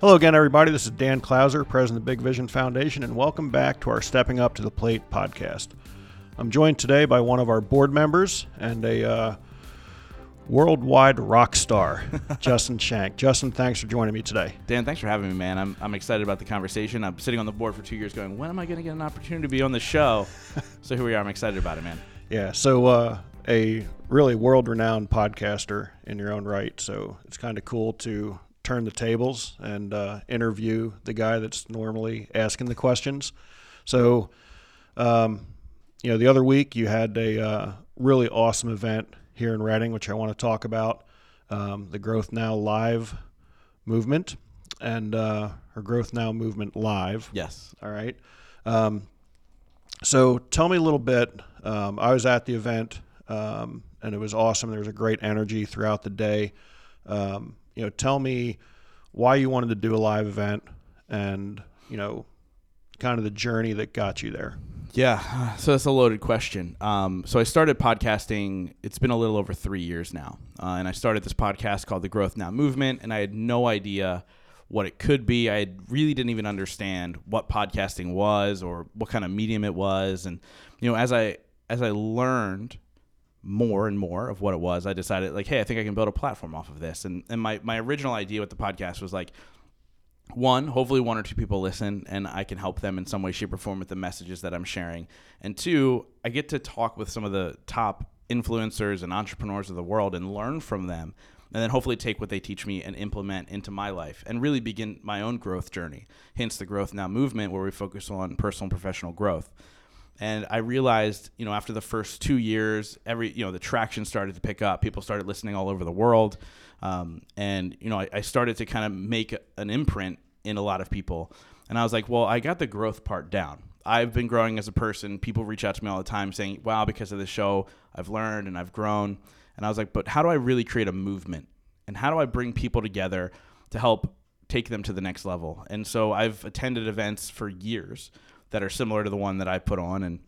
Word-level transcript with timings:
Hello 0.00 0.14
again, 0.14 0.36
everybody. 0.36 0.70
This 0.70 0.84
is 0.84 0.92
Dan 0.92 1.20
Klauser, 1.20 1.68
President 1.68 1.98
of 1.98 2.04
the 2.04 2.12
Big 2.12 2.20
Vision 2.20 2.46
Foundation, 2.46 3.02
and 3.02 3.16
welcome 3.16 3.50
back 3.50 3.80
to 3.80 3.90
our 3.90 4.00
Stepping 4.00 4.38
Up 4.38 4.54
to 4.54 4.62
the 4.62 4.70
Plate 4.70 5.02
podcast. 5.10 5.70
I'm 6.38 6.52
joined 6.52 6.78
today 6.78 7.04
by 7.04 7.20
one 7.20 7.40
of 7.40 7.48
our 7.48 7.60
board 7.60 7.92
members 7.92 8.46
and 8.60 8.84
a 8.84 9.10
uh, 9.10 9.36
worldwide 10.46 11.18
rock 11.18 11.56
star, 11.56 12.04
Justin 12.38 12.78
Schenck. 12.78 13.16
Justin, 13.16 13.50
thanks 13.50 13.80
for 13.80 13.88
joining 13.88 14.14
me 14.14 14.22
today. 14.22 14.54
Dan, 14.68 14.84
thanks 14.84 15.00
for 15.00 15.08
having 15.08 15.30
me, 15.30 15.34
man. 15.34 15.58
I'm, 15.58 15.76
I'm 15.80 15.96
excited 15.96 16.22
about 16.22 16.38
the 16.38 16.44
conversation. 16.44 17.02
I'm 17.02 17.18
sitting 17.18 17.40
on 17.40 17.46
the 17.46 17.50
board 17.50 17.74
for 17.74 17.82
two 17.82 17.96
years 17.96 18.12
going, 18.12 18.38
when 18.38 18.50
am 18.50 18.60
I 18.60 18.66
going 18.66 18.76
to 18.76 18.84
get 18.84 18.92
an 18.92 19.02
opportunity 19.02 19.42
to 19.42 19.48
be 19.48 19.62
on 19.62 19.72
the 19.72 19.80
show? 19.80 20.28
so 20.80 20.94
here 20.94 21.04
we 21.04 21.16
are. 21.16 21.18
I'm 21.18 21.26
excited 21.26 21.58
about 21.58 21.76
it, 21.76 21.82
man. 21.82 22.00
Yeah, 22.30 22.52
so 22.52 22.86
uh, 22.86 23.18
a 23.48 23.84
really 24.08 24.36
world 24.36 24.68
renowned 24.68 25.10
podcaster 25.10 25.88
in 26.06 26.20
your 26.20 26.32
own 26.32 26.44
right. 26.44 26.80
So 26.80 27.16
it's 27.24 27.36
kind 27.36 27.58
of 27.58 27.64
cool 27.64 27.94
to 27.94 28.38
turn 28.68 28.84
the 28.84 28.90
tables 28.90 29.56
and 29.60 29.94
uh, 29.94 30.20
interview 30.28 30.92
the 31.04 31.14
guy 31.14 31.38
that's 31.38 31.70
normally 31.70 32.28
asking 32.34 32.66
the 32.66 32.74
questions. 32.74 33.32
So, 33.86 34.28
um, 34.94 35.46
you 36.02 36.10
know, 36.10 36.18
the 36.18 36.26
other 36.26 36.44
week 36.44 36.76
you 36.76 36.86
had 36.86 37.16
a 37.16 37.42
uh, 37.42 37.72
really 37.96 38.28
awesome 38.28 38.70
event 38.70 39.08
here 39.32 39.54
in 39.54 39.62
Reading, 39.62 39.90
which 39.90 40.10
I 40.10 40.12
want 40.12 40.32
to 40.32 40.34
talk 40.36 40.66
about 40.66 41.04
um, 41.48 41.88
the 41.90 41.98
Growth 41.98 42.30
Now 42.30 42.54
Live 42.54 43.14
movement 43.86 44.36
and 44.82 45.14
uh, 45.14 45.48
or 45.74 45.80
Growth 45.80 46.12
Now 46.12 46.30
movement 46.30 46.76
live. 46.76 47.30
Yes. 47.32 47.74
All 47.82 47.90
right. 47.90 48.18
Um, 48.66 49.06
so 50.02 50.36
tell 50.36 50.68
me 50.68 50.76
a 50.76 50.82
little 50.82 50.98
bit. 50.98 51.40
Um, 51.64 51.98
I 51.98 52.12
was 52.12 52.26
at 52.26 52.44
the 52.44 52.54
event 52.54 53.00
um, 53.28 53.82
and 54.02 54.14
it 54.14 54.18
was 54.18 54.34
awesome. 54.34 54.68
There 54.68 54.78
was 54.78 54.88
a 54.88 54.92
great 54.92 55.22
energy 55.22 55.64
throughout 55.64 56.02
the 56.02 56.10
day. 56.10 56.52
Um, 57.06 57.56
you 57.78 57.84
know, 57.84 57.90
tell 57.90 58.18
me 58.18 58.58
why 59.12 59.36
you 59.36 59.48
wanted 59.48 59.68
to 59.68 59.76
do 59.76 59.94
a 59.94 59.96
live 59.96 60.26
event 60.26 60.64
and, 61.08 61.62
you 61.88 61.96
know, 61.96 62.26
kind 62.98 63.18
of 63.18 63.24
the 63.24 63.30
journey 63.30 63.72
that 63.72 63.92
got 63.92 64.20
you 64.20 64.32
there. 64.32 64.58
Yeah, 64.94 65.54
so 65.56 65.70
that's 65.70 65.84
a 65.84 65.92
loaded 65.92 66.20
question. 66.20 66.76
Um, 66.80 67.22
so 67.24 67.38
I 67.38 67.44
started 67.44 67.78
podcasting. 67.78 68.74
It's 68.82 68.98
been 68.98 69.12
a 69.12 69.16
little 69.16 69.36
over 69.36 69.54
three 69.54 69.80
years 69.80 70.12
now, 70.12 70.38
uh, 70.60 70.74
and 70.78 70.88
I 70.88 70.92
started 70.92 71.22
this 71.22 71.32
podcast 71.32 71.86
called 71.86 72.02
the 72.02 72.08
Growth 72.08 72.36
Now 72.36 72.50
Movement, 72.50 72.98
and 73.04 73.14
I 73.14 73.20
had 73.20 73.32
no 73.32 73.68
idea 73.68 74.24
what 74.66 74.86
it 74.86 74.98
could 74.98 75.24
be. 75.24 75.48
I 75.48 75.68
really 75.88 76.14
didn't 76.14 76.30
even 76.30 76.46
understand 76.46 77.16
what 77.26 77.48
podcasting 77.48 78.12
was 78.12 78.60
or 78.60 78.88
what 78.94 79.08
kind 79.08 79.24
of 79.24 79.30
medium 79.30 79.62
it 79.62 79.74
was, 79.74 80.26
and 80.26 80.40
you 80.80 80.90
know, 80.90 80.96
as 80.96 81.12
I 81.12 81.36
as 81.70 81.80
I 81.80 81.90
learned 81.90 82.76
more 83.42 83.88
and 83.88 83.98
more 83.98 84.28
of 84.28 84.40
what 84.40 84.54
it 84.54 84.60
was, 84.60 84.86
I 84.86 84.92
decided 84.92 85.32
like, 85.32 85.46
hey, 85.46 85.60
I 85.60 85.64
think 85.64 85.80
I 85.80 85.84
can 85.84 85.94
build 85.94 86.08
a 86.08 86.12
platform 86.12 86.54
off 86.54 86.68
of 86.68 86.80
this. 86.80 87.04
And 87.04 87.24
and 87.28 87.40
my 87.40 87.60
my 87.62 87.78
original 87.78 88.14
idea 88.14 88.40
with 88.40 88.50
the 88.50 88.56
podcast 88.56 89.00
was 89.00 89.12
like 89.12 89.32
one, 90.34 90.66
hopefully 90.66 91.00
one 91.00 91.16
or 91.16 91.22
two 91.22 91.34
people 91.34 91.60
listen 91.60 92.04
and 92.08 92.26
I 92.26 92.44
can 92.44 92.58
help 92.58 92.80
them 92.80 92.98
in 92.98 93.06
some 93.06 93.22
way, 93.22 93.32
shape, 93.32 93.52
or 93.52 93.56
form 93.56 93.78
with 93.78 93.88
the 93.88 93.96
messages 93.96 94.42
that 94.42 94.54
I'm 94.54 94.64
sharing. 94.64 95.08
And 95.40 95.56
two, 95.56 96.06
I 96.24 96.28
get 96.28 96.50
to 96.50 96.58
talk 96.58 96.96
with 96.96 97.08
some 97.08 97.24
of 97.24 97.32
the 97.32 97.56
top 97.66 98.10
influencers 98.28 99.02
and 99.02 99.12
entrepreneurs 99.12 99.70
of 99.70 99.76
the 99.76 99.82
world 99.82 100.14
and 100.14 100.32
learn 100.32 100.60
from 100.60 100.86
them. 100.86 101.14
And 101.52 101.62
then 101.62 101.70
hopefully 101.70 101.96
take 101.96 102.20
what 102.20 102.28
they 102.28 102.40
teach 102.40 102.66
me 102.66 102.82
and 102.82 102.94
implement 102.94 103.48
into 103.48 103.70
my 103.70 103.88
life 103.88 104.22
and 104.26 104.42
really 104.42 104.60
begin 104.60 105.00
my 105.02 105.22
own 105.22 105.38
growth 105.38 105.70
journey. 105.70 106.06
Hence 106.36 106.58
the 106.58 106.66
Growth 106.66 106.92
Now 106.92 107.08
movement, 107.08 107.52
where 107.52 107.62
we 107.62 107.70
focus 107.70 108.10
on 108.10 108.36
personal 108.36 108.64
and 108.64 108.70
professional 108.70 109.12
growth. 109.12 109.50
And 110.20 110.46
I 110.50 110.58
realized, 110.58 111.30
you 111.36 111.44
know, 111.44 111.52
after 111.52 111.72
the 111.72 111.80
first 111.80 112.20
two 112.20 112.38
years, 112.38 112.98
every, 113.06 113.30
you 113.30 113.44
know, 113.44 113.52
the 113.52 113.58
traction 113.58 114.04
started 114.04 114.34
to 114.34 114.40
pick 114.40 114.62
up. 114.62 114.82
People 114.82 115.02
started 115.02 115.26
listening 115.26 115.54
all 115.54 115.68
over 115.68 115.84
the 115.84 115.92
world. 115.92 116.38
Um, 116.82 117.22
and, 117.36 117.76
you 117.80 117.88
know, 117.88 118.00
I, 118.00 118.08
I 118.12 118.20
started 118.22 118.56
to 118.58 118.66
kind 118.66 118.84
of 118.84 118.92
make 118.92 119.34
an 119.56 119.70
imprint 119.70 120.18
in 120.44 120.56
a 120.56 120.62
lot 120.62 120.80
of 120.80 120.90
people. 120.90 121.32
And 121.68 121.78
I 121.78 121.82
was 121.82 121.92
like, 121.92 122.08
well, 122.08 122.24
I 122.24 122.40
got 122.40 122.58
the 122.58 122.66
growth 122.66 123.04
part 123.04 123.30
down. 123.30 123.62
I've 123.86 124.12
been 124.12 124.26
growing 124.26 124.58
as 124.58 124.68
a 124.68 124.72
person. 124.72 125.18
People 125.18 125.44
reach 125.44 125.64
out 125.64 125.76
to 125.76 125.84
me 125.84 125.90
all 125.90 125.98
the 125.98 126.04
time 126.04 126.32
saying, 126.32 126.60
wow, 126.64 126.84
because 126.84 127.12
of 127.12 127.18
this 127.18 127.28
show, 127.28 127.66
I've 127.94 128.08
learned 128.08 128.48
and 128.48 128.58
I've 128.58 128.72
grown. 128.72 129.18
And 129.56 129.64
I 129.64 129.68
was 129.68 129.78
like, 129.78 129.92
but 129.92 130.08
how 130.08 130.22
do 130.22 130.28
I 130.28 130.34
really 130.34 130.64
create 130.64 130.88
a 130.88 130.92
movement? 130.92 131.48
And 131.86 131.96
how 131.96 132.10
do 132.10 132.18
I 132.18 132.26
bring 132.26 132.52
people 132.52 132.82
together 132.82 133.32
to 133.70 133.78
help 133.78 134.14
take 134.48 134.68
them 134.68 134.82
to 134.82 134.92
the 134.92 135.00
next 135.00 135.24
level? 135.24 135.64
And 135.70 135.86
so 135.86 136.12
I've 136.12 136.44
attended 136.44 136.86
events 136.86 137.30
for 137.30 137.48
years 137.48 138.10
that 138.50 138.62
are 138.62 138.70
similar 138.70 139.04
to 139.04 139.10
the 139.10 139.16
one 139.16 139.38
that 139.38 139.48
I 139.48 139.58
put 139.58 139.78
on 139.78 140.02
and 140.02 140.20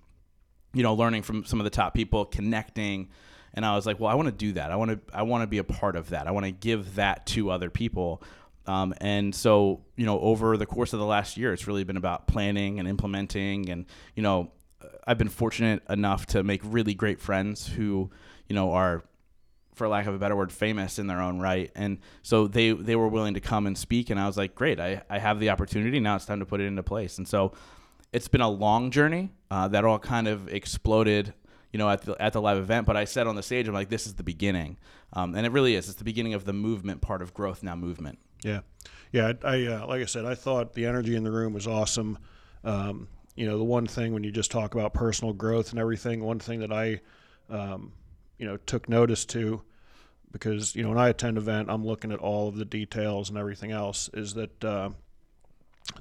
you 0.72 0.82
know 0.82 0.94
learning 0.94 1.22
from 1.22 1.44
some 1.44 1.60
of 1.60 1.64
the 1.64 1.70
top 1.70 1.94
people 1.94 2.24
connecting 2.24 3.08
and 3.54 3.64
I 3.64 3.74
was 3.74 3.86
like 3.86 3.98
well 3.98 4.10
I 4.10 4.14
want 4.14 4.26
to 4.26 4.34
do 4.34 4.52
that 4.52 4.70
I 4.70 4.76
want 4.76 4.90
to 4.90 5.16
I 5.16 5.22
want 5.22 5.42
to 5.42 5.46
be 5.46 5.58
a 5.58 5.64
part 5.64 5.96
of 5.96 6.10
that 6.10 6.26
I 6.26 6.30
want 6.30 6.46
to 6.46 6.52
give 6.52 6.96
that 6.96 7.26
to 7.26 7.50
other 7.50 7.70
people 7.70 8.22
um, 8.66 8.94
and 8.98 9.34
so 9.34 9.82
you 9.96 10.06
know 10.06 10.20
over 10.20 10.56
the 10.56 10.66
course 10.66 10.92
of 10.92 10.98
the 10.98 11.06
last 11.06 11.36
year 11.36 11.52
it's 11.52 11.66
really 11.66 11.84
been 11.84 11.96
about 11.96 12.26
planning 12.26 12.78
and 12.78 12.88
implementing 12.88 13.70
and 13.70 13.86
you 14.14 14.22
know 14.22 14.52
I've 15.06 15.18
been 15.18 15.28
fortunate 15.28 15.82
enough 15.88 16.26
to 16.26 16.42
make 16.42 16.60
really 16.64 16.94
great 16.94 17.20
friends 17.20 17.66
who 17.66 18.10
you 18.48 18.54
know 18.54 18.72
are 18.72 19.02
for 19.80 19.88
lack 19.88 20.06
of 20.06 20.14
a 20.14 20.18
better 20.18 20.36
word, 20.36 20.52
famous 20.52 20.98
in 20.98 21.06
their 21.06 21.22
own 21.22 21.40
right. 21.40 21.70
And 21.74 22.00
so 22.22 22.46
they 22.46 22.72
they 22.72 22.96
were 22.96 23.08
willing 23.08 23.32
to 23.32 23.40
come 23.40 23.66
and 23.66 23.78
speak, 23.78 24.10
and 24.10 24.20
I 24.20 24.26
was 24.26 24.36
like, 24.36 24.54
great, 24.54 24.78
I, 24.78 25.02
I 25.08 25.18
have 25.18 25.40
the 25.40 25.48
opportunity 25.48 26.00
now. 26.00 26.16
It's 26.16 26.26
time 26.26 26.40
to 26.40 26.46
put 26.46 26.60
it 26.60 26.64
into 26.64 26.82
place. 26.82 27.16
And 27.16 27.26
so 27.26 27.52
it's 28.12 28.28
been 28.28 28.40
a 28.40 28.48
long 28.48 28.90
journey 28.90 29.30
uh, 29.50 29.68
that 29.68 29.84
all 29.84 29.98
kind 29.98 30.28
of 30.28 30.48
exploded 30.48 31.32
you 31.72 31.78
know 31.78 31.88
at 31.88 32.02
the 32.02 32.20
at 32.20 32.32
the 32.32 32.40
live 32.40 32.58
event 32.58 32.86
but 32.86 32.96
i 32.96 33.04
said 33.04 33.26
on 33.26 33.36
the 33.36 33.42
stage 33.42 33.68
i'm 33.68 33.74
like 33.74 33.88
this 33.88 34.06
is 34.06 34.14
the 34.14 34.22
beginning. 34.22 34.76
Um, 35.12 35.34
and 35.34 35.44
it 35.44 35.50
really 35.50 35.74
is. 35.74 35.88
It's 35.88 35.98
the 35.98 36.04
beginning 36.04 36.34
of 36.34 36.44
the 36.44 36.52
movement 36.52 37.00
part 37.00 37.20
of 37.20 37.34
growth 37.34 37.64
now 37.64 37.74
movement. 37.74 38.20
Yeah. 38.44 38.60
Yeah 39.12 39.32
i, 39.44 39.56
I 39.56 39.66
uh, 39.66 39.86
like 39.86 40.02
i 40.02 40.06
said 40.06 40.24
i 40.24 40.34
thought 40.34 40.74
the 40.74 40.86
energy 40.86 41.16
in 41.16 41.24
the 41.24 41.32
room 41.32 41.52
was 41.52 41.66
awesome. 41.66 42.18
Um, 42.62 43.08
you 43.36 43.46
know 43.46 43.56
the 43.56 43.64
one 43.64 43.86
thing 43.86 44.12
when 44.12 44.22
you 44.22 44.30
just 44.30 44.50
talk 44.50 44.74
about 44.74 44.92
personal 44.92 45.32
growth 45.32 45.70
and 45.70 45.78
everything 45.78 46.22
one 46.22 46.38
thing 46.38 46.60
that 46.60 46.72
i 46.72 47.00
um, 47.48 47.92
you 48.38 48.46
know 48.46 48.56
took 48.58 48.88
notice 48.88 49.24
to 49.24 49.62
because 50.30 50.76
you 50.76 50.82
know 50.82 50.90
when 50.90 50.98
i 50.98 51.08
attend 51.08 51.38
event 51.38 51.70
i'm 51.70 51.84
looking 51.84 52.12
at 52.12 52.18
all 52.18 52.48
of 52.48 52.56
the 52.56 52.64
details 52.64 53.30
and 53.30 53.38
everything 53.38 53.72
else 53.72 54.10
is 54.12 54.34
that 54.34 54.64
uh, 54.64 54.90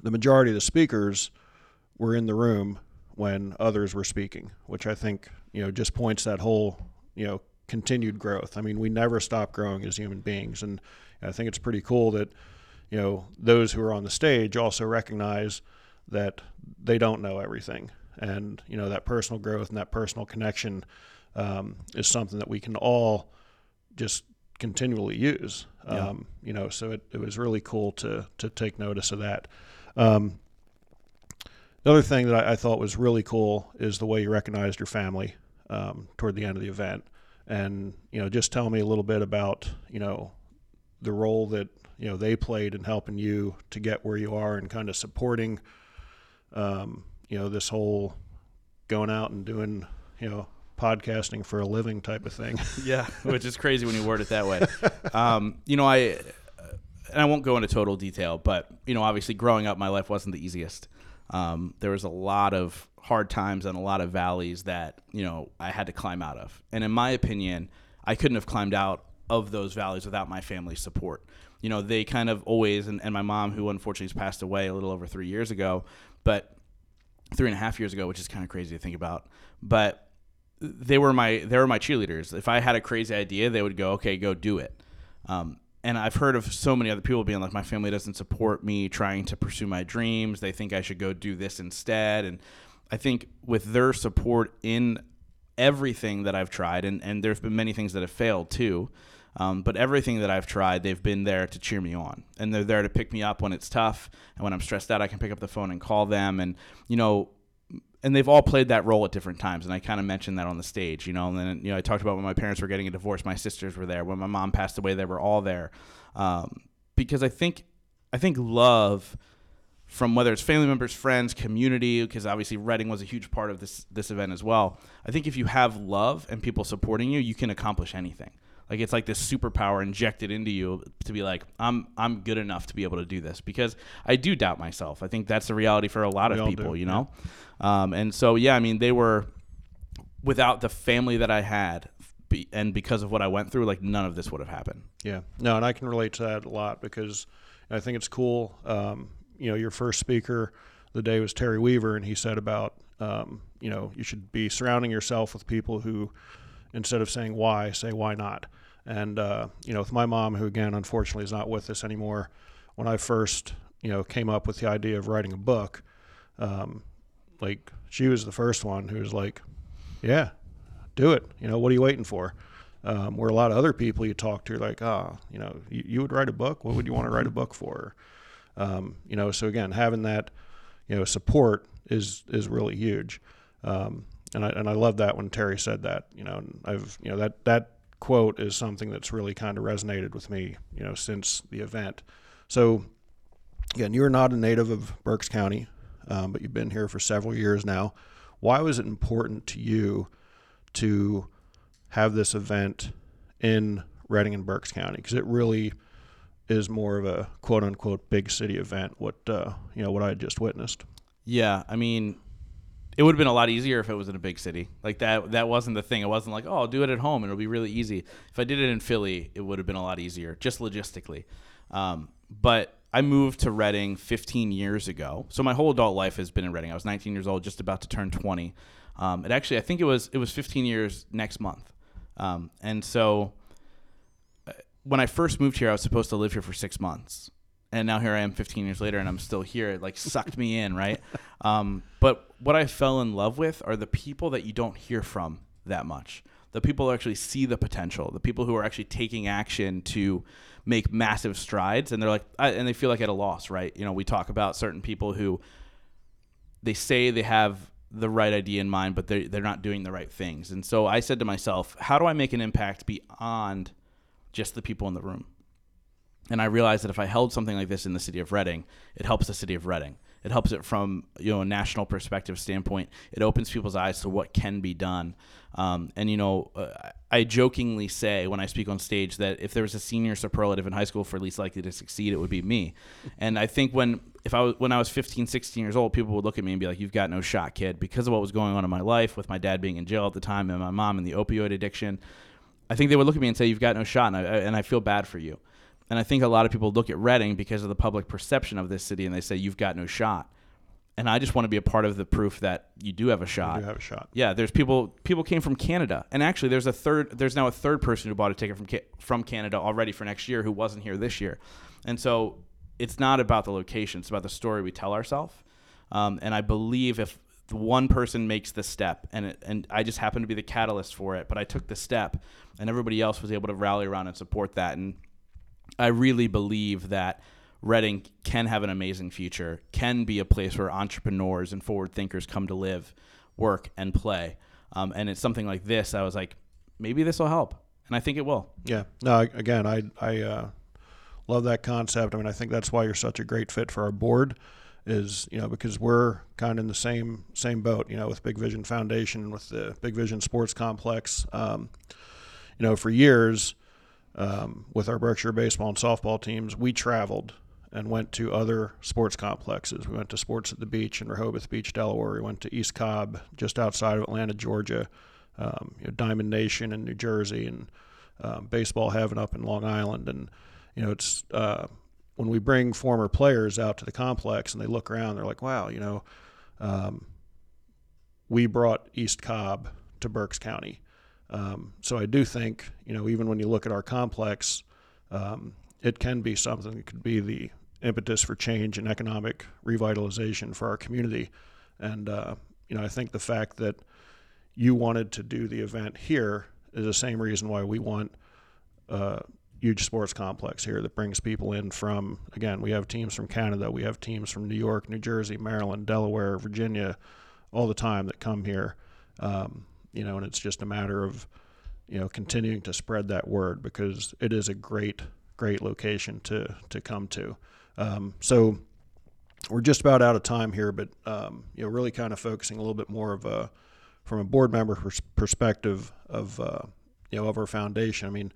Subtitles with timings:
[0.02, 1.30] the majority of the speakers
[2.00, 2.78] were in the room
[3.14, 6.80] when others were speaking, which I think you know just points that whole
[7.14, 8.56] you know continued growth.
[8.56, 10.80] I mean, we never stop growing as human beings, and
[11.22, 12.32] I think it's pretty cool that
[12.90, 15.60] you know those who are on the stage also recognize
[16.08, 16.40] that
[16.82, 20.82] they don't know everything, and you know that personal growth and that personal connection
[21.36, 23.30] um, is something that we can all
[23.94, 24.24] just
[24.58, 25.66] continually use.
[25.86, 26.08] Yeah.
[26.08, 29.48] Um, you know, so it, it was really cool to to take notice of that.
[29.98, 30.38] Um,
[31.82, 34.78] the other thing that I, I, thought was really cool is the way you recognized
[34.78, 35.34] your family
[35.68, 37.04] um, toward the end of the event,
[37.46, 40.32] and you know, just tell me a little bit about you know
[41.02, 41.68] the role that
[41.98, 44.96] you know they played in helping you to get where you are and kind of
[44.96, 45.60] supporting
[46.52, 48.14] um, you know this whole
[48.88, 49.86] going out and doing
[50.18, 50.46] you know
[50.78, 52.58] podcasting for a living type of thing.
[52.84, 54.64] yeah, which is crazy when you word it that way.
[55.12, 56.18] Um, you know, I
[57.12, 60.08] and I won't go into total detail, but you know, obviously, growing up, my life
[60.08, 60.86] wasn't the easiest.
[61.30, 65.24] Um, there was a lot of hard times and a lot of valleys that you
[65.24, 66.62] know I had to climb out of.
[66.72, 67.70] And in my opinion,
[68.04, 71.24] I couldn't have climbed out of those valleys without my family's support.
[71.62, 74.66] You know, they kind of always, and, and my mom, who unfortunately has passed away
[74.66, 75.84] a little over three years ago,
[76.24, 76.56] but
[77.36, 79.28] three and a half years ago, which is kind of crazy to think about.
[79.62, 80.08] But
[80.60, 82.34] they were my they were my cheerleaders.
[82.34, 84.82] If I had a crazy idea, they would go, "Okay, go do it."
[85.26, 88.62] Um, and I've heard of so many other people being like, my family doesn't support
[88.62, 90.40] me trying to pursue my dreams.
[90.40, 92.24] They think I should go do this instead.
[92.24, 92.38] And
[92.90, 94.98] I think with their support in
[95.56, 98.90] everything that I've tried, and, and there's been many things that have failed too,
[99.36, 102.64] Um, but everything that I've tried, they've been there to cheer me on, and they're
[102.64, 105.18] there to pick me up when it's tough, and when I'm stressed out, I can
[105.20, 106.56] pick up the phone and call them, and
[106.88, 107.28] you know,
[108.02, 109.66] and they've all played that role at different times.
[109.66, 111.28] And I kind of mentioned that on the stage, you know.
[111.28, 113.34] And then you know, I talked about when my parents were getting a divorce, my
[113.34, 114.04] sisters were there.
[114.04, 115.70] When my mom passed away, they were all there,
[116.14, 116.56] um,
[116.96, 117.64] because I think,
[118.12, 119.16] I think love
[119.86, 123.58] from whether it's family members, friends, community, because obviously Reading was a huge part of
[123.58, 124.78] this this event as well.
[125.04, 128.30] I think if you have love and people supporting you, you can accomplish anything.
[128.70, 132.66] Like it's like this superpower injected into you to be like, I'm I'm good enough
[132.66, 133.74] to be able to do this because
[134.06, 135.02] I do doubt myself.
[135.02, 137.08] I think that's the reality for a lot We of people, do, you know.
[137.60, 139.26] Um, and so yeah, I mean they were
[140.22, 141.88] without the family that I had,
[142.28, 144.82] be, and because of what I went through, like none of this would have happened.
[145.02, 147.26] Yeah, no, and I can relate to that a lot because
[147.70, 148.56] I think it's cool.
[148.64, 150.52] Um, you know, your first speaker
[150.92, 154.48] the day was Terry Weaver, and he said about um, you know you should be
[154.48, 156.10] surrounding yourself with people who,
[156.72, 158.46] instead of saying why, say why not.
[158.86, 162.30] And uh, you know, with my mom, who again unfortunately is not with us anymore,
[162.74, 165.82] when I first you know came up with the idea of writing a book,
[166.38, 166.82] um,
[167.40, 169.42] like she was the first one who was like,
[170.02, 170.30] yeah,
[170.96, 171.24] do it.
[171.40, 172.34] You know, what are you waiting for?
[172.82, 175.54] Um, where a lot of other people you talk to are like, ah, you know,
[175.68, 176.64] you, you would write a book.
[176.64, 177.94] What would you want to write a book for?
[178.56, 180.30] Um, you know, so again, having that,
[180.88, 183.20] you know, support is is really huge.
[183.62, 186.06] Um, and I and I love that when Terry said that.
[186.14, 190.14] You know, I've you know that that quote is something that's really kind of resonated
[190.14, 190.56] with me.
[190.76, 192.02] You know, since the event.
[192.48, 192.84] So
[193.74, 195.68] again, you're not a native of Berks County,
[196.08, 197.94] um, but you've been here for several years now.
[198.40, 200.08] Why was it important to you
[200.74, 201.28] to
[201.90, 202.92] have this event
[203.40, 204.96] in Reading and Berks County?
[204.96, 205.72] Because it really
[206.48, 208.94] is more of a quote unquote big city event.
[208.98, 210.84] What uh, you know, what I just witnessed.
[211.24, 212.18] Yeah, I mean,
[212.96, 214.68] it would have been a lot easier if it was in a big city.
[214.82, 216.02] Like that that wasn't the thing.
[216.02, 218.04] It wasn't like, oh, I'll do it at home and it'll be really easy.
[218.30, 221.24] If I did it in Philly, it would have been a lot easier, just logistically.
[221.70, 226.30] Um, but I moved to Reading 15 years ago, so my whole adult life has
[226.30, 226.72] been in Reading.
[226.72, 228.54] I was 19 years old, just about to turn 20.
[228.96, 231.72] Um, it actually, I think it was it was 15 years next month,
[232.16, 233.32] um, and so
[234.46, 234.52] uh,
[234.82, 237.30] when I first moved here, I was supposed to live here for six months,
[237.72, 239.70] and now here I am 15 years later, and I'm still here.
[239.70, 241.00] It like sucked me in, right?
[241.42, 245.02] Um, but what I fell in love with are the people that you don't hear
[245.02, 246.22] from that much.
[246.52, 250.22] The people who actually see the potential, the people who are actually taking action to
[250.66, 253.74] make massive strides, and they're like, I, and they feel like at a loss, right?
[253.74, 255.40] You know, we talk about certain people who
[256.62, 259.92] they say they have the right idea in mind, but they're, they're not doing the
[259.92, 260.50] right things.
[260.50, 263.72] And so I said to myself, how do I make an impact beyond
[264.32, 265.26] just the people in the room?
[266.30, 268.64] And I realized that if I held something like this in the city of Reading,
[268.96, 269.96] it helps the city of Reading.
[270.22, 272.90] It helps it from you know a national perspective standpoint.
[273.12, 275.16] It opens people's eyes to what can be done.
[275.54, 279.52] Um, and you know, uh, I jokingly say when I speak on stage that if
[279.54, 282.30] there was a senior superlative in high school for least likely to succeed, it would
[282.30, 282.74] be me.
[283.18, 286.14] and I think when if I was when I was 15, 16 years old, people
[286.14, 288.20] would look at me and be like, "You've got no shot, kid," because of what
[288.20, 290.50] was going on in my life with my dad being in jail at the time
[290.50, 291.98] and my mom and the opioid addiction.
[292.68, 294.20] I think they would look at me and say, "You've got no shot," and I,
[294.20, 295.38] and I feel bad for you.
[295.90, 298.56] And I think a lot of people look at Reading because of the public perception
[298.58, 300.32] of this city and they say, you've got no shot.
[300.96, 303.22] And I just want to be a part of the proof that you do have
[303.22, 303.56] a shot.
[303.56, 304.08] You do have a shot.
[304.12, 304.88] Yeah, there's people.
[305.02, 307.16] People came from Canada, and actually, there's a third.
[307.16, 308.66] There's now a third person who bought a ticket from
[308.98, 311.38] from Canada already for next year who wasn't here this year,
[311.86, 312.42] and so
[312.78, 314.00] it's not about the location.
[314.00, 315.32] It's about the story we tell ourselves.
[315.90, 317.18] Um, and I believe if
[317.50, 320.94] one person makes the step, and it, and I just happened to be the catalyst
[320.94, 322.22] for it, but I took the step,
[322.58, 324.94] and everybody else was able to rally around and support that, and
[325.80, 327.22] I really believe that
[327.62, 332.24] Reading can have an amazing future, can be a place where entrepreneurs and forward thinkers
[332.26, 332.94] come to live,
[333.36, 334.36] work, and play.
[334.72, 335.92] Um, and it's something like this.
[335.92, 336.36] I was like,
[336.78, 337.54] maybe this will help,
[337.86, 338.48] and I think it will.
[338.64, 338.84] Yeah.
[339.02, 339.20] No.
[339.20, 340.48] Again, I I uh,
[341.26, 342.14] love that concept.
[342.14, 344.38] I mean, I think that's why you're such a great fit for our board.
[344.86, 347.90] Is you know because we're kind of in the same same boat.
[347.90, 351.26] You know, with Big Vision Foundation with the Big Vision Sports Complex.
[351.32, 351.68] Um,
[352.58, 353.54] you know, for years
[354.20, 357.32] um, with our Berkshire baseball and softball teams, we traveled
[357.72, 359.88] and went to other sports complexes.
[359.88, 362.12] We went to Sports at the Beach in Rehoboth Beach, Delaware.
[362.12, 364.88] We went to East Cobb, just outside of Atlanta, Georgia.
[365.38, 367.70] Um, you know, Diamond Nation in New Jersey, and
[368.20, 370.06] um, Baseball Heaven up in Long Island.
[370.06, 370.28] And
[370.74, 371.68] you know, it's uh,
[372.16, 375.40] when we bring former players out to the complex and they look around, they're like,
[375.40, 376.02] "Wow, you know,
[376.58, 377.06] um,
[378.28, 380.82] we brought East Cobb to Berks County."
[381.30, 384.64] Um, so I do think, you know, even when you look at our complex,
[385.10, 387.50] um, it can be something that could be the
[387.82, 391.30] impetus for change and economic revitalization for our community.
[391.78, 392.34] And uh,
[392.68, 393.76] you know, I think the fact that
[394.54, 398.12] you wanted to do the event here is the same reason why we want
[398.88, 399.22] a
[399.60, 403.70] huge sports complex here that brings people in from again we have teams from Canada,
[403.70, 406.96] we have teams from New York, New Jersey, Maryland, Delaware, Virginia,
[407.52, 408.76] all the time that come here.
[409.18, 411.26] Um, you know, and it's just a matter of
[411.88, 415.02] you know continuing to spread that word because it is a great
[415.36, 417.36] great location to to come to.
[417.76, 418.58] Um, so
[419.48, 422.56] we're just about out of time here, but um, you know, really kind of focusing
[422.56, 423.50] a little bit more of a
[424.04, 426.60] from a board member pers- perspective of uh,
[427.10, 428.06] you know of our foundation.
[428.06, 428.32] I mean,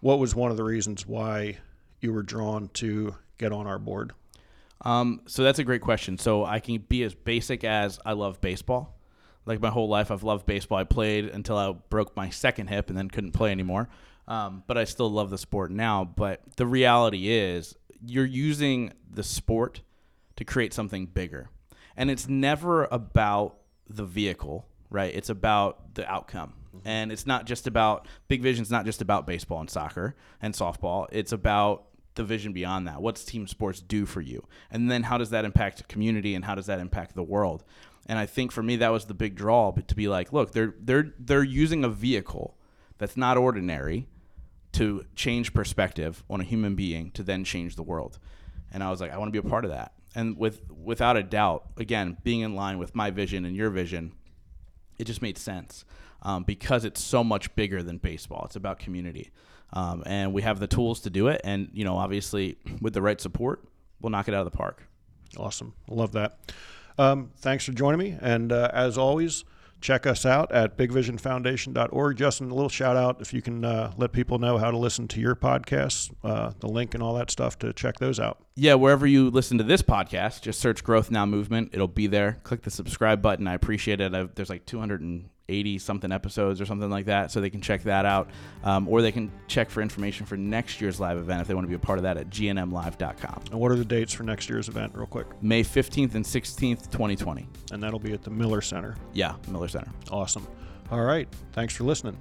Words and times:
what 0.00 0.18
was 0.18 0.34
one 0.34 0.50
of 0.50 0.56
the 0.56 0.64
reasons 0.64 1.06
why 1.06 1.58
you 2.00 2.12
were 2.12 2.22
drawn 2.22 2.68
to 2.74 3.14
get 3.38 3.52
on 3.52 3.66
our 3.66 3.78
board? 3.78 4.12
Um, 4.84 5.20
so 5.26 5.44
that's 5.44 5.58
a 5.58 5.64
great 5.64 5.82
question. 5.82 6.18
So 6.18 6.44
I 6.44 6.58
can 6.58 6.78
be 6.78 7.04
as 7.04 7.14
basic 7.14 7.62
as 7.62 8.00
I 8.04 8.12
love 8.12 8.40
baseball. 8.40 8.98
Like 9.44 9.60
my 9.60 9.70
whole 9.70 9.88
life, 9.88 10.10
I've 10.10 10.22
loved 10.22 10.46
baseball. 10.46 10.78
I 10.78 10.84
played 10.84 11.26
until 11.26 11.56
I 11.56 11.72
broke 11.72 12.16
my 12.16 12.30
second 12.30 12.68
hip 12.68 12.88
and 12.88 12.98
then 12.98 13.08
couldn't 13.08 13.32
play 13.32 13.50
anymore. 13.50 13.88
Um, 14.28 14.62
but 14.66 14.78
I 14.78 14.84
still 14.84 15.10
love 15.10 15.30
the 15.30 15.38
sport 15.38 15.70
now. 15.70 16.04
But 16.04 16.40
the 16.56 16.66
reality 16.66 17.28
is, 17.28 17.74
you're 18.04 18.24
using 18.24 18.92
the 19.10 19.22
sport 19.22 19.82
to 20.36 20.44
create 20.44 20.72
something 20.72 21.06
bigger. 21.06 21.50
And 21.96 22.10
it's 22.10 22.28
never 22.28 22.84
about 22.84 23.58
the 23.88 24.04
vehicle, 24.04 24.66
right? 24.90 25.14
It's 25.14 25.28
about 25.28 25.94
the 25.94 26.10
outcome. 26.10 26.54
And 26.84 27.12
it's 27.12 27.26
not 27.26 27.44
just 27.44 27.66
about 27.66 28.08
Big 28.28 28.42
Vision's 28.42 28.70
not 28.70 28.84
just 28.86 29.02
about 29.02 29.26
baseball 29.26 29.60
and 29.60 29.68
soccer 29.68 30.16
and 30.40 30.54
softball. 30.54 31.06
It's 31.12 31.32
about 31.32 31.84
the 32.14 32.24
vision 32.24 32.52
beyond 32.52 32.88
that. 32.88 33.00
What's 33.00 33.24
team 33.24 33.46
sports 33.46 33.80
do 33.80 34.06
for 34.06 34.20
you? 34.20 34.46
And 34.70 34.90
then 34.90 35.02
how 35.02 35.18
does 35.18 35.30
that 35.30 35.44
impact 35.44 35.88
community 35.88 36.34
and 36.34 36.44
how 36.44 36.54
does 36.54 36.66
that 36.66 36.78
impact 36.78 37.14
the 37.14 37.22
world? 37.22 37.64
And 38.06 38.18
I 38.18 38.26
think 38.26 38.52
for 38.52 38.62
me 38.62 38.76
that 38.76 38.90
was 38.90 39.04
the 39.04 39.14
big 39.14 39.34
draw 39.34 39.70
but 39.70 39.88
to 39.88 39.94
be 39.94 40.08
like, 40.08 40.32
look, 40.32 40.52
they're 40.52 40.74
they're 40.80 41.12
they're 41.18 41.44
using 41.44 41.84
a 41.84 41.88
vehicle 41.88 42.56
that's 42.98 43.16
not 43.16 43.36
ordinary 43.36 44.08
to 44.72 45.04
change 45.14 45.52
perspective 45.52 46.24
on 46.30 46.40
a 46.40 46.44
human 46.44 46.74
being 46.74 47.10
to 47.12 47.22
then 47.22 47.44
change 47.44 47.76
the 47.76 47.82
world. 47.82 48.18
And 48.72 48.82
I 48.82 48.90
was 48.90 49.00
like, 49.00 49.12
I 49.12 49.18
want 49.18 49.32
to 49.32 49.42
be 49.42 49.46
a 49.46 49.50
part 49.50 49.64
of 49.64 49.70
that. 49.70 49.92
And 50.14 50.36
with 50.36 50.60
without 50.70 51.16
a 51.16 51.22
doubt, 51.22 51.64
again, 51.76 52.16
being 52.22 52.40
in 52.40 52.54
line 52.54 52.78
with 52.78 52.94
my 52.94 53.10
vision 53.10 53.44
and 53.44 53.56
your 53.56 53.70
vision, 53.70 54.12
it 54.98 55.04
just 55.04 55.22
made 55.22 55.38
sense 55.38 55.84
um, 56.22 56.44
because 56.44 56.84
it's 56.84 57.02
so 57.02 57.22
much 57.22 57.54
bigger 57.54 57.82
than 57.82 57.98
baseball. 57.98 58.42
It's 58.44 58.56
about 58.56 58.78
community, 58.78 59.30
um, 59.72 60.02
and 60.06 60.32
we 60.32 60.42
have 60.42 60.60
the 60.60 60.66
tools 60.66 61.00
to 61.00 61.10
do 61.10 61.28
it. 61.28 61.40
And 61.44 61.70
you 61.72 61.84
know, 61.84 61.96
obviously, 61.96 62.56
with 62.80 62.94
the 62.94 63.02
right 63.02 63.20
support, 63.20 63.64
we'll 64.00 64.10
knock 64.10 64.28
it 64.28 64.34
out 64.34 64.46
of 64.46 64.52
the 64.52 64.56
park. 64.56 64.82
Awesome, 65.36 65.74
love 65.88 66.12
that. 66.12 66.38
Um, 66.98 67.30
thanks 67.36 67.64
for 67.64 67.72
joining 67.72 67.98
me, 67.98 68.18
and 68.20 68.52
uh, 68.52 68.70
as 68.72 68.98
always, 68.98 69.44
check 69.80 70.06
us 70.06 70.24
out 70.24 70.50
at 70.52 70.76
bigvisionfoundation.org. 70.78 72.16
Justin, 72.16 72.50
a 72.50 72.54
little 72.54 72.68
shout 72.68 72.96
out 72.96 73.20
if 73.20 73.34
you 73.34 73.42
can 73.42 73.64
uh, 73.64 73.92
let 73.96 74.12
people 74.12 74.38
know 74.38 74.56
how 74.56 74.70
to 74.70 74.78
listen 74.78 75.08
to 75.08 75.20
your 75.20 75.34
podcasts, 75.34 76.10
uh, 76.24 76.52
the 76.60 76.68
link 76.68 76.94
and 76.94 77.02
all 77.02 77.14
that 77.14 77.30
stuff 77.30 77.58
to 77.58 77.72
check 77.72 77.98
those 77.98 78.18
out. 78.20 78.38
Yeah, 78.54 78.74
wherever 78.74 79.06
you 79.06 79.28
listen 79.30 79.58
to 79.58 79.64
this 79.64 79.82
podcast, 79.82 80.42
just 80.42 80.60
search 80.60 80.84
Growth 80.84 81.10
Now 81.10 81.26
Movement. 81.26 81.70
It'll 81.72 81.88
be 81.88 82.06
there. 82.06 82.38
Click 82.44 82.62
the 82.62 82.70
subscribe 82.70 83.20
button. 83.20 83.46
I 83.46 83.54
appreciate 83.54 84.00
it. 84.00 84.14
I've, 84.14 84.34
there's 84.34 84.50
like 84.50 84.64
280 85.48 85.78
something 85.78 86.12
episodes 86.12 86.60
or 86.60 86.66
something 86.66 86.90
like 86.90 87.06
that, 87.06 87.30
so 87.30 87.40
they 87.40 87.50
can 87.50 87.60
check 87.60 87.82
that 87.82 88.04
out. 88.04 88.28
Um, 88.64 88.88
or 88.88 89.02
they 89.02 89.12
can 89.12 89.30
check 89.48 89.70
for 89.70 89.82
information 89.82 90.26
for 90.26 90.36
next 90.36 90.80
year's 90.80 91.00
live 91.00 91.18
event 91.18 91.40
if 91.40 91.48
they 91.48 91.54
want 91.54 91.64
to 91.64 91.68
be 91.68 91.74
a 91.74 91.78
part 91.78 91.98
of 91.98 92.04
that 92.04 92.16
at 92.16 92.30
gnmlive.com. 92.30 93.42
And 93.50 93.60
what 93.60 93.70
are 93.72 93.76
the 93.76 93.84
dates 93.84 94.12
for 94.12 94.22
next 94.22 94.48
year's 94.48 94.68
event, 94.68 94.92
real 94.94 95.06
quick? 95.06 95.26
May 95.42 95.62
15th 95.62 96.14
and 96.14 96.24
16th, 96.24 96.90
2020. 96.90 97.48
And 97.72 97.82
that'll 97.82 97.98
be 97.98 98.12
at 98.12 98.22
the 98.22 98.30
Miller 98.30 98.60
Center. 98.60 98.96
Yeah, 99.12 99.34
Miller 99.48 99.68
Center. 99.68 99.90
Awesome. 100.10 100.46
All 100.90 101.02
right. 101.02 101.28
Thanks 101.52 101.74
for 101.74 101.84
listening. 101.84 102.18